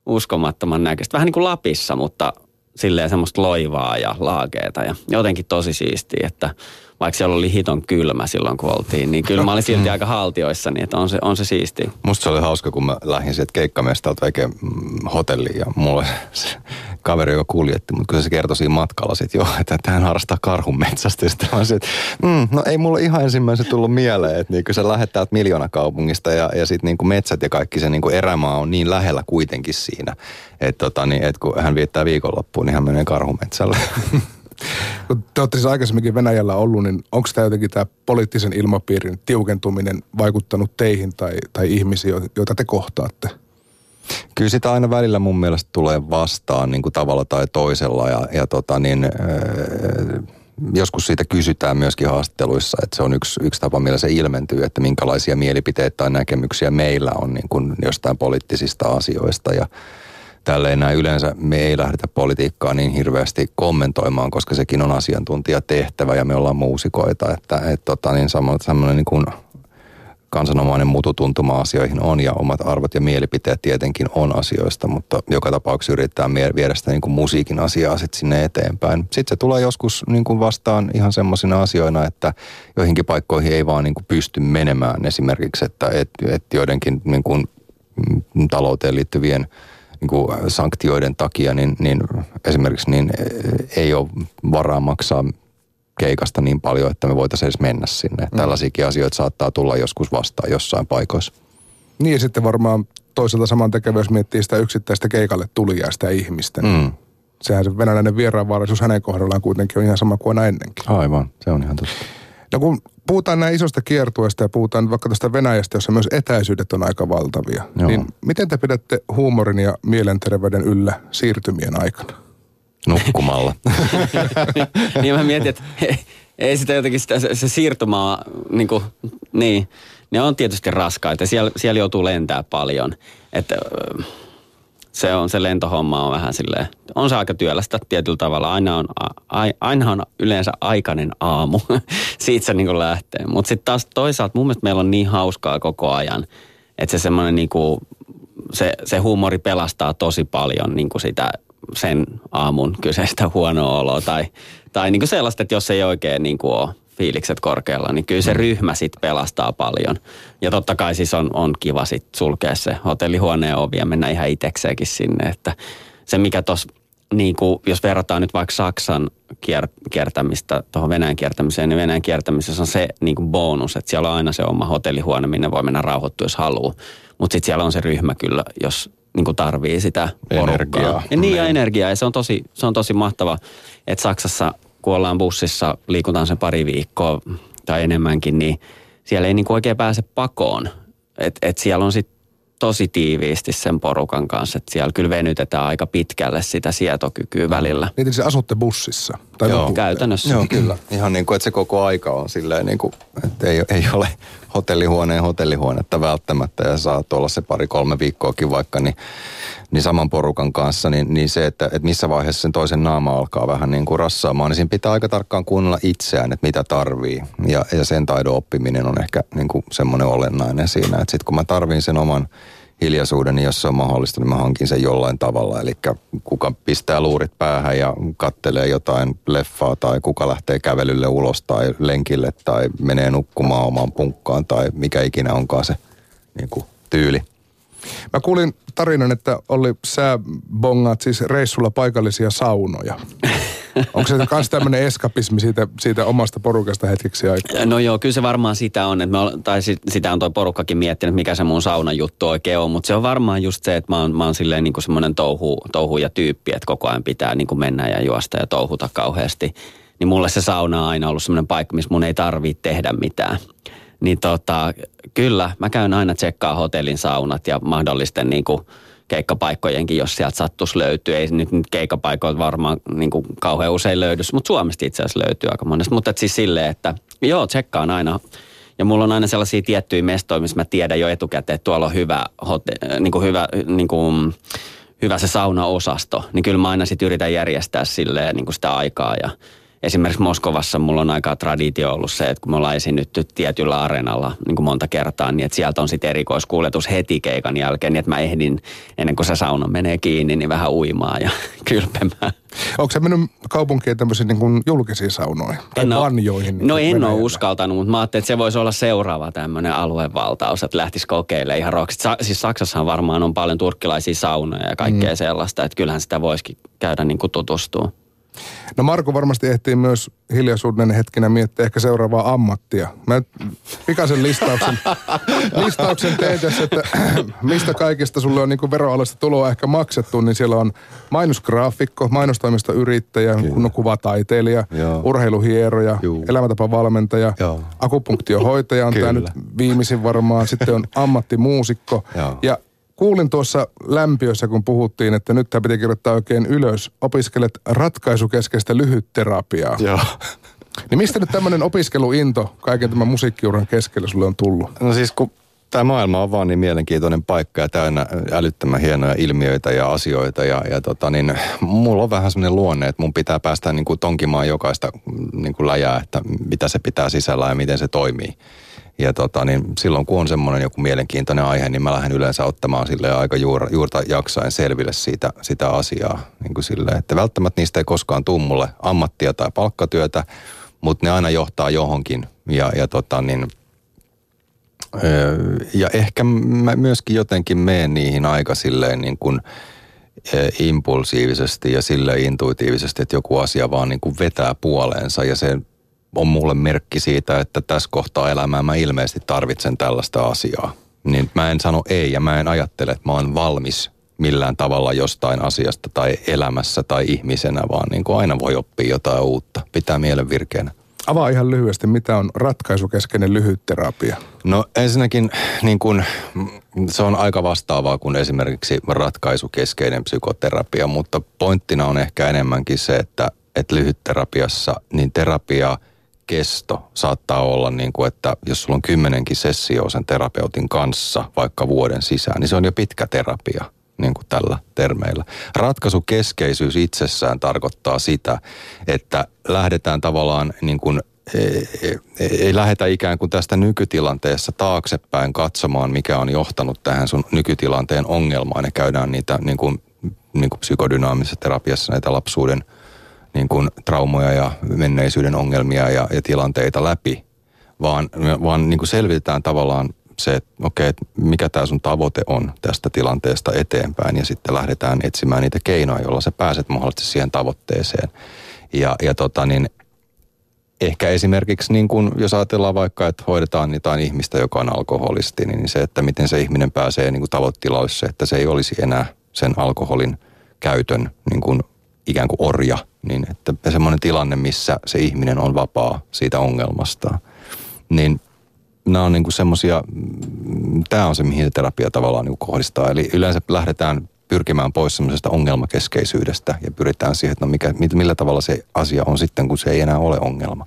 [0.07, 1.13] uskomattoman näköistä.
[1.13, 2.33] Vähän niin kuin Lapissa, mutta
[2.77, 6.55] silleen semmoista loivaa ja laakeeta ja jotenkin tosi siistiä, että
[7.01, 9.93] vaikka siellä oli hiton kylmä silloin kun oltiin, niin kyllä mä olin silti mm.
[9.93, 11.91] aika haltioissa, niin että on se, on se siisti.
[12.03, 16.57] Musta se oli hauska, kun mä lähdin sieltä keikkamestalta oikein mm, hotelliin ja mulla se
[17.03, 20.79] kaveri, joka kuljetti, mutta kyllä se kertoi siinä matkalla sitten jo, että hän harrastaa karhun
[20.79, 21.29] metsästä.
[21.29, 21.89] Sitten mä että
[22.23, 26.33] mm, no ei mulle ihan ensimmäisen tullut mieleen, että niin kun sä lähdet täältä miljoonakaupungista
[26.33, 30.17] ja, ja sitten niin metsät ja kaikki se niin erämaa on niin lähellä kuitenkin siinä,
[30.61, 33.77] että tota, niin, et kun hän viettää viikonloppuun, niin hän menee karhumetsälle.
[35.09, 40.03] Kun te olette siis aikaisemminkin Venäjällä ollut, niin onko tämä jotenkin tämä poliittisen ilmapiirin tiukentuminen
[40.19, 43.29] vaikuttanut teihin tai, tai ihmisiin, joita te kohtaatte?
[44.35, 48.47] Kyllä sitä aina välillä mun mielestä tulee vastaan niin kuin tavalla tai toisella ja, ja
[48.47, 50.23] tota niin, äh,
[50.75, 54.81] joskus siitä kysytään myöskin haastatteluissa, että se on yksi, yksi tapa, millä se ilmentyy, että
[54.81, 59.67] minkälaisia mielipiteitä tai näkemyksiä meillä on niin kuin jostain poliittisista asioista ja
[60.45, 66.25] tälleen näin yleensä me ei lähdetä politiikkaa niin hirveästi kommentoimaan, koska sekin on asiantuntijatehtävä ja
[66.25, 68.29] me ollaan muusikoita, että et, tota, niin
[68.61, 69.27] semmoinen niin kuin
[70.31, 75.93] kansanomainen mututuntuma asioihin on ja omat arvot ja mielipiteet tietenkin on asioista, mutta joka tapauksessa
[75.93, 79.01] yritetään viedä sitä niin kuin musiikin asiaa sitten sinne eteenpäin.
[79.01, 82.35] Sitten se tulee joskus niin kuin vastaan ihan semmoisina asioina, että
[82.77, 87.45] joihinkin paikkoihin ei vaan niin kuin pysty menemään esimerkiksi, että et, et joidenkin niin kuin
[88.35, 89.47] mm, talouteen liittyvien–
[90.01, 92.01] niin kuin sanktioiden takia, niin, niin
[92.45, 93.11] esimerkiksi niin
[93.77, 94.09] ei ole
[94.53, 95.25] varaa maksaa
[96.01, 98.29] keikasta niin paljon, että me voitaisiin edes mennä sinne.
[98.33, 98.39] Mm.
[98.39, 101.33] Tällaisiakin asioita saattaa tulla joskus vastaan jossain paikoissa.
[101.99, 102.85] Niin ja sitten varmaan
[103.15, 106.63] toisaalta saman tekevä, jos miettii sitä yksittäistä keikalle tulijaa sitä ihmistä.
[106.63, 106.93] Niin mm.
[107.43, 110.85] Sehän se venäläinen vieraanvaaraisuus hänen kohdallaan kuitenkin on ihan sama kuin aina ennenkin.
[110.87, 111.95] Aivan, se on ihan totta.
[112.53, 116.83] No kun puhutaan näin isosta kiertueesta ja puhutaan vaikka tästä Venäjästä, jossa myös etäisyydet on
[116.83, 117.89] aika valtavia, Joo.
[117.89, 122.13] niin miten te pidätte huumorin ja mielenterveyden yllä siirtymien aikana?
[122.87, 123.55] Nukkumalla.
[125.03, 125.63] niin mä mietin, että
[126.39, 128.19] ei sitä jotenkin sitä, se, se siirtymä
[128.51, 128.85] niin kuin,
[129.33, 129.69] niin,
[130.11, 131.27] ne on tietysti raskaita.
[131.27, 132.95] Siellä, siellä joutuu lentää paljon.
[133.33, 133.57] Että
[135.01, 138.53] se on, se lentohomma on vähän silleen, on se aika työlästä tietyllä tavalla.
[138.53, 138.85] Aina on,
[139.29, 141.61] a, aina on yleensä aikainen aamu.
[142.19, 143.27] Siitä se niin lähtee.
[143.27, 146.27] Mutta sitten taas toisaalta mun mielestä meillä on niin hauskaa koko ajan,
[146.79, 147.49] että se semmoinen niin
[148.53, 151.31] se, se huumori pelastaa tosi paljon niin kuin sitä
[151.75, 154.25] sen aamun kyseistä huonoa oloa tai,
[154.73, 158.23] tai niin kuin sellaista, että jos ei oikein niin kuin ole fiilikset korkealla, niin kyllä
[158.23, 159.97] se ryhmä sitten pelastaa paljon.
[160.41, 164.29] Ja totta kai siis on, on kiva sitten sulkea se hotellihuoneen ovi ja mennä ihan
[164.29, 165.57] itsekseenkin sinne, että
[166.05, 166.69] se mikä tuossa
[167.15, 169.11] niin kuin, jos verrataan nyt vaikka Saksan
[169.41, 174.11] kier, kiertämistä tuohon Venäjän kiertämiseen, niin Venäjän kiertämisessä on se niin kuin bonus, että siellä
[174.11, 176.75] on aina se oma hotellihuone, minne voi mennä rauhoittua, jos haluaa.
[177.19, 181.03] Mutta sitten siellä on se ryhmä kyllä, jos niin kuin tarvii sitä Energiaa.
[181.11, 183.39] Ja niin ja energiaa, ja se on tosi, se on tosi mahtava,
[183.87, 187.21] että Saksassa, kun ollaan bussissa, liikutaan sen pari viikkoa
[187.67, 188.61] tai enemmänkin, niin
[189.05, 190.69] siellä ei niin kuin oikein pääse pakoon.
[191.19, 192.21] Et, et siellä on sitten
[192.59, 197.89] tosi tiiviisti sen porukan kanssa, että siellä kyllä venytetään aika pitkälle sitä sietokykyä välillä.
[197.97, 199.19] Niin se asutte bussissa?
[199.39, 200.35] Tai Joo, käytännössä.
[200.35, 200.79] Joo, kyllä.
[200.91, 202.93] Ihan niin kuin, että se koko aika on silleen niin kuin,
[203.25, 204.09] että ei, ei ole
[204.55, 208.97] hotellihuoneen hotellihuonetta välttämättä ja saat olla se pari-kolme viikkoakin vaikka, niin,
[209.71, 213.47] niin saman porukan kanssa, niin, niin se, että, että missä vaiheessa sen toisen naama alkaa
[213.47, 217.23] vähän niin kuin rassaamaan, niin siinä pitää aika tarkkaan kuunnella itseään, että mitä tarvii.
[217.47, 221.35] Ja, ja sen taidon oppiminen on ehkä niin kuin semmoinen olennainen siinä, että sitten kun
[221.35, 222.29] mä tarvin sen oman
[222.81, 225.61] hiljaisuuden, niin jos se on mahdollista, niin mä hankin sen jollain tavalla.
[225.61, 225.73] Eli
[226.25, 232.33] kuka pistää luurit päähän ja kattelee jotain leffaa tai kuka lähtee kävelylle ulos tai lenkille
[232.45, 235.75] tai menee nukkumaan omaan punkkaan tai mikä ikinä onkaan se
[236.39, 237.23] niin kuin, tyyli.
[238.13, 240.19] Mä kuulin tarinan, että oli sä
[240.61, 243.01] bongaat siis reissulla paikallisia saunoja.
[243.95, 247.67] Onko se myös tämmöinen eskapismi siitä, siitä omasta porukasta hetkeksi aikaa?
[247.67, 250.79] No joo, kyllä se varmaan sitä on, että me tai sit, sitä on toi porukkakin
[250.79, 253.93] miettinyt, mikä se mun saunan juttu oikein on, mutta se on varmaan just se, että
[253.93, 257.47] mä oon, mä oon silleen niin semmoinen touhu, touhuja tyyppi, että koko ajan pitää niin
[257.47, 259.55] kuin mennä ja juosta ja touhuta kauheasti.
[259.99, 263.39] Niin mulle se sauna on aina ollut semmoinen paikka, missä mun ei tarvitse tehdä mitään.
[264.01, 264.73] Niin tota,
[265.15, 268.61] kyllä, mä käyn aina tsekkaa hotellin saunat ja mahdollisten niin kuin
[269.11, 271.19] keikkapaikkojenkin, jos sieltä sattuisi löytyä.
[271.19, 275.51] Ei nyt, nyt keikkapaikoilta varmaan niin kuin kauhean usein löydy, mutta Suomesta itse asiassa löytyy
[275.51, 275.95] aika monesta.
[275.95, 278.21] Mutta siis silleen, että joo, tsekkaan aina.
[278.79, 281.95] Ja mulla on aina sellaisia tiettyjä mestoja, missä mä tiedän jo etukäteen, että tuolla on
[281.95, 284.35] hyvä, hote, niin kuin hyvä, niin kuin,
[285.03, 286.25] hyvä se saunaosasto.
[286.33, 289.31] Niin kyllä mä aina sitten yritän järjestää silleen niin kuin sitä aikaa ja
[289.83, 294.33] Esimerkiksi Moskovassa mulla on aika traditio ollut se, että kun me ollaan esiinnytty tietyllä areenalla
[294.47, 298.09] niin kuin monta kertaa, niin että sieltä on sitten erikoiskuljetus heti keikan jälkeen, niin että
[298.11, 298.63] mä ehdin
[298.99, 301.31] ennen kuin se sauna menee kiinni, niin vähän uimaan ja
[301.69, 302.33] kylpemään.
[302.79, 305.63] Onko se mennyt kaupunkiin tämmöisiin niin kuin julkisiin saunoihin?
[305.75, 306.59] Tai En oo- banjoihin?
[306.59, 310.63] niin No en ole uskaltanut, mutta mä ajattelin, että se voisi olla seuraava tämmöinen aluevaltaus,
[310.63, 312.01] että lähtisi kokeilemaan ihan roksit.
[312.01, 315.17] Sa- siis Saksassahan varmaan on paljon turkkilaisia saunoja ja kaikkea mm.
[315.17, 317.93] sellaista, että kyllähän sitä voisikin käydä niin kuin tutustua.
[318.77, 322.89] No Marko varmasti ehtii myös hiljaisuuden hetkinä miettiä ehkä seuraavaa ammattia.
[323.07, 323.29] Mä nyt
[323.87, 324.79] pikaisen listauksen,
[325.65, 326.83] listauksen tein tässä, että
[327.43, 330.73] mistä kaikista sulle on niin veroalasta tuloa ehkä maksettu, niin siellä on
[331.11, 335.01] mainosgraafikko, mainostoimistoyrittäjä, kunnon kuvataiteilija, Joo.
[335.05, 336.25] urheiluhieroja, Juu.
[336.29, 337.61] elämäntapavalmentaja, Joo.
[337.79, 342.39] akupunktiohoitaja on tämä nyt viimeisin varmaan, sitten on ammattimuusikko Joo.
[342.43, 342.59] ja
[343.01, 346.91] Kuulin tuossa lämpiössä, kun puhuttiin, että nyt tämä piti kirjoittaa oikein ylös.
[347.01, 349.77] Opiskelet ratkaisukeskeistä lyhytterapiaa.
[349.79, 349.99] Joo.
[350.91, 354.71] Niin mistä nyt tämmöinen opiskeluinto kaiken tämän musiikkiuran keskellä sulle on tullut?
[354.81, 355.31] No siis kun
[355.71, 360.45] tämä maailma on vaan niin mielenkiintoinen paikka ja täynnä älyttömän hienoja ilmiöitä ja asioita.
[360.45, 363.99] Ja, ja tota niin, mulla on vähän semmoinen luonne, että mun pitää päästä niin kuin
[363.99, 364.93] tonkimaan jokaista
[365.33, 368.35] niin kuin läjää, että mitä se pitää sisällä ja miten se toimii.
[369.01, 372.87] Ja tota, niin silloin kun on semmoinen joku mielenkiintoinen aihe, niin mä lähden yleensä ottamaan
[372.87, 376.21] sille aika juur, juurta jaksain selville siitä, sitä asiaa.
[376.43, 380.25] Niin kuin sille, että välttämättä niistä ei koskaan tule mulle ammattia tai palkkatyötä,
[380.81, 382.27] mutta ne aina johtaa johonkin.
[382.49, 383.49] Ja, ja tota, niin,
[385.75, 389.41] ja ehkä mä myöskin jotenkin menen niihin aika silleen niin kuin
[390.59, 395.59] impulsiivisesti ja sille intuitiivisesti, että joku asia vaan niin kuin vetää puoleensa ja se
[396.17, 400.73] on mulle merkki siitä, että tässä kohtaa elämää mä ilmeisesti tarvitsen tällaista asiaa.
[401.05, 404.93] Niin mä en sano ei ja mä en ajattele, että mä oon valmis millään tavalla
[404.93, 409.61] jostain asiasta tai elämässä tai ihmisenä, vaan niin kuin aina voi oppia jotain uutta.
[409.73, 410.71] Pitää mielen virkeänä.
[411.07, 414.17] Avaa ihan lyhyesti, mitä on ratkaisukeskeinen lyhytterapia?
[414.45, 415.31] No ensinnäkin
[415.63, 416.05] niin kun,
[416.89, 423.29] se on aika vastaavaa kuin esimerkiksi ratkaisukeskeinen psykoterapia, mutta pointtina on ehkä enemmänkin se, että,
[423.57, 425.79] että lyhytterapiassa niin terapia
[426.31, 431.69] kesto saattaa olla niin kuin, että jos sulla on kymmenenkin sessioa sen terapeutin kanssa vaikka
[431.69, 433.65] vuoden sisään, niin se on jo pitkä terapia
[433.99, 435.25] niin kuin tällä termeillä.
[435.57, 438.39] Ratkaisukeskeisyys itsessään tarkoittaa sitä,
[438.87, 441.01] että lähdetään tavallaan niin kuin
[441.35, 441.69] ei,
[442.21, 448.07] ei, ei lähdetä ikään kuin tästä nykytilanteessa taaksepäin katsomaan, mikä on johtanut tähän sun nykytilanteen
[448.07, 448.65] ongelmaan.
[448.65, 449.83] Ja käydään niitä niin kuin,
[450.33, 452.65] niin kuin psykodynaamisessa terapiassa näitä lapsuuden
[453.35, 457.25] niin kuin traumoja ja menneisyyden ongelmia ja, ja tilanteita läpi,
[457.81, 458.11] vaan,
[458.43, 459.89] vaan niin kuin selvitetään tavallaan
[460.19, 464.99] se, että okei, että mikä tämä sun tavoite on tästä tilanteesta eteenpäin ja sitten lähdetään
[465.03, 468.09] etsimään niitä keinoja, joilla sä pääset mahdollisesti siihen tavoitteeseen.
[468.73, 469.71] Ja, ja tota niin,
[470.81, 475.69] ehkä esimerkiksi niin kun, jos ajatellaan vaikka, että hoidetaan jotain ihmistä, joka on alkoholisti, niin
[475.69, 480.19] se, että miten se ihminen pääsee niin tavoittilaissa, että se ei olisi enää sen alkoholin
[480.61, 481.61] käytön niin kuin
[482.07, 487.19] ikään kuin orja, niin että semmoinen tilanne, missä se ihminen on vapaa siitä ongelmasta,
[487.89, 488.21] niin
[488.85, 492.91] nämä on niin semmoisia, mm, tämä on se, mihin se terapia tavallaan niin kohdistaa.
[492.91, 498.41] Eli yleensä lähdetään pyrkimään pois semmoisesta ongelmakeskeisyydestä ja pyritään siihen, että no mikä, millä tavalla
[498.41, 500.67] se asia on sitten, kun se ei enää ole ongelma.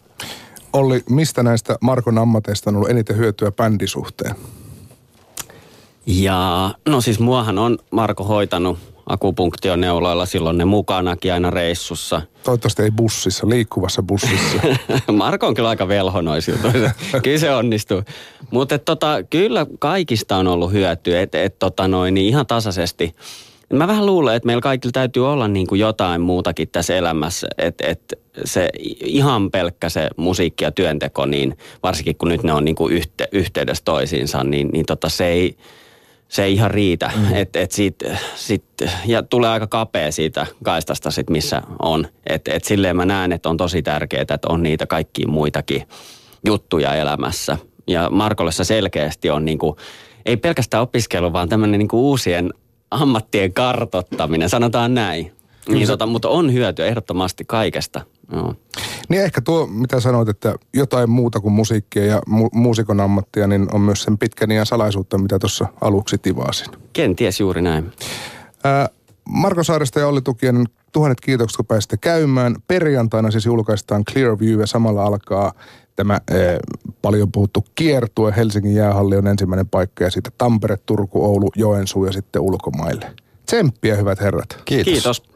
[0.73, 4.35] Olli, mistä näistä Markon ammateista on ollut eniten hyötyä bändisuhteen?
[6.05, 12.21] Ja no siis muahan on Marko hoitanut akupunktioneuloilla silloin ne mukanakin aina reissussa.
[12.43, 14.57] Toivottavasti ei bussissa, liikkuvassa bussissa.
[15.11, 16.71] Marko on kyllä aika velhonoisilta.
[17.23, 18.03] kyllä se onnistuu.
[18.51, 23.15] Mutta tota, kyllä kaikista on ollut hyötyä, että et, tota noin, niin ihan tasaisesti.
[23.73, 27.87] Mä vähän luulen, että meillä kaikilla täytyy olla niin kuin jotain muutakin tässä elämässä, että
[27.87, 28.13] et
[28.45, 28.69] se
[29.03, 33.27] ihan pelkkä se musiikki ja työnteko, niin varsinkin kun nyt ne on niin kuin yhte,
[33.31, 35.57] yhteydessä toisiinsa, niin, niin tota se ei,
[36.33, 37.11] se ei ihan riitä.
[37.15, 37.35] Mm.
[37.35, 37.95] Et, et sit,
[38.35, 38.63] sit,
[39.05, 42.07] ja tulee aika kapea siitä kaistasta, sit, missä on.
[42.27, 45.87] Et, et silleen mä näen, että on tosi tärkeää, että on niitä kaikkia muitakin
[46.45, 47.57] juttuja elämässä.
[47.87, 49.77] Ja Markolle se selkeästi on niinku,
[50.25, 52.53] ei pelkästään opiskelu, vaan tämmöinen niinku uusien
[52.91, 55.31] ammattien kartottaminen, sanotaan näin.
[55.67, 58.01] Niin, tota, mutta on hyötyä ehdottomasti kaikesta.
[58.31, 58.55] Joo.
[59.09, 63.67] Niin ehkä tuo, mitä sanoit, että jotain muuta kuin musiikkia ja mu- muusikon ammattia, niin
[63.73, 66.67] on myös sen pitkän ja salaisuutta, mitä tuossa aluksi tivaasin.
[66.93, 67.91] Kenties juuri näin.
[68.63, 68.89] Ää,
[69.25, 72.55] Marko Saaresta ja Olli Tukien tuhannet kiitokset, kun pääsitte käymään.
[72.67, 75.53] Perjantaina siis julkaistaan Clearview ja samalla alkaa
[75.95, 76.19] tämä ää,
[77.01, 78.33] paljon puhuttu kiertue.
[78.37, 83.13] Helsingin jäähalli on ensimmäinen paikka ja sitten Tampere, Turku, Oulu, Joensuu ja sitten ulkomaille.
[83.45, 84.57] Tsemppiä hyvät herrat.
[84.65, 84.93] Kiitos.
[84.93, 85.32] Kiitos.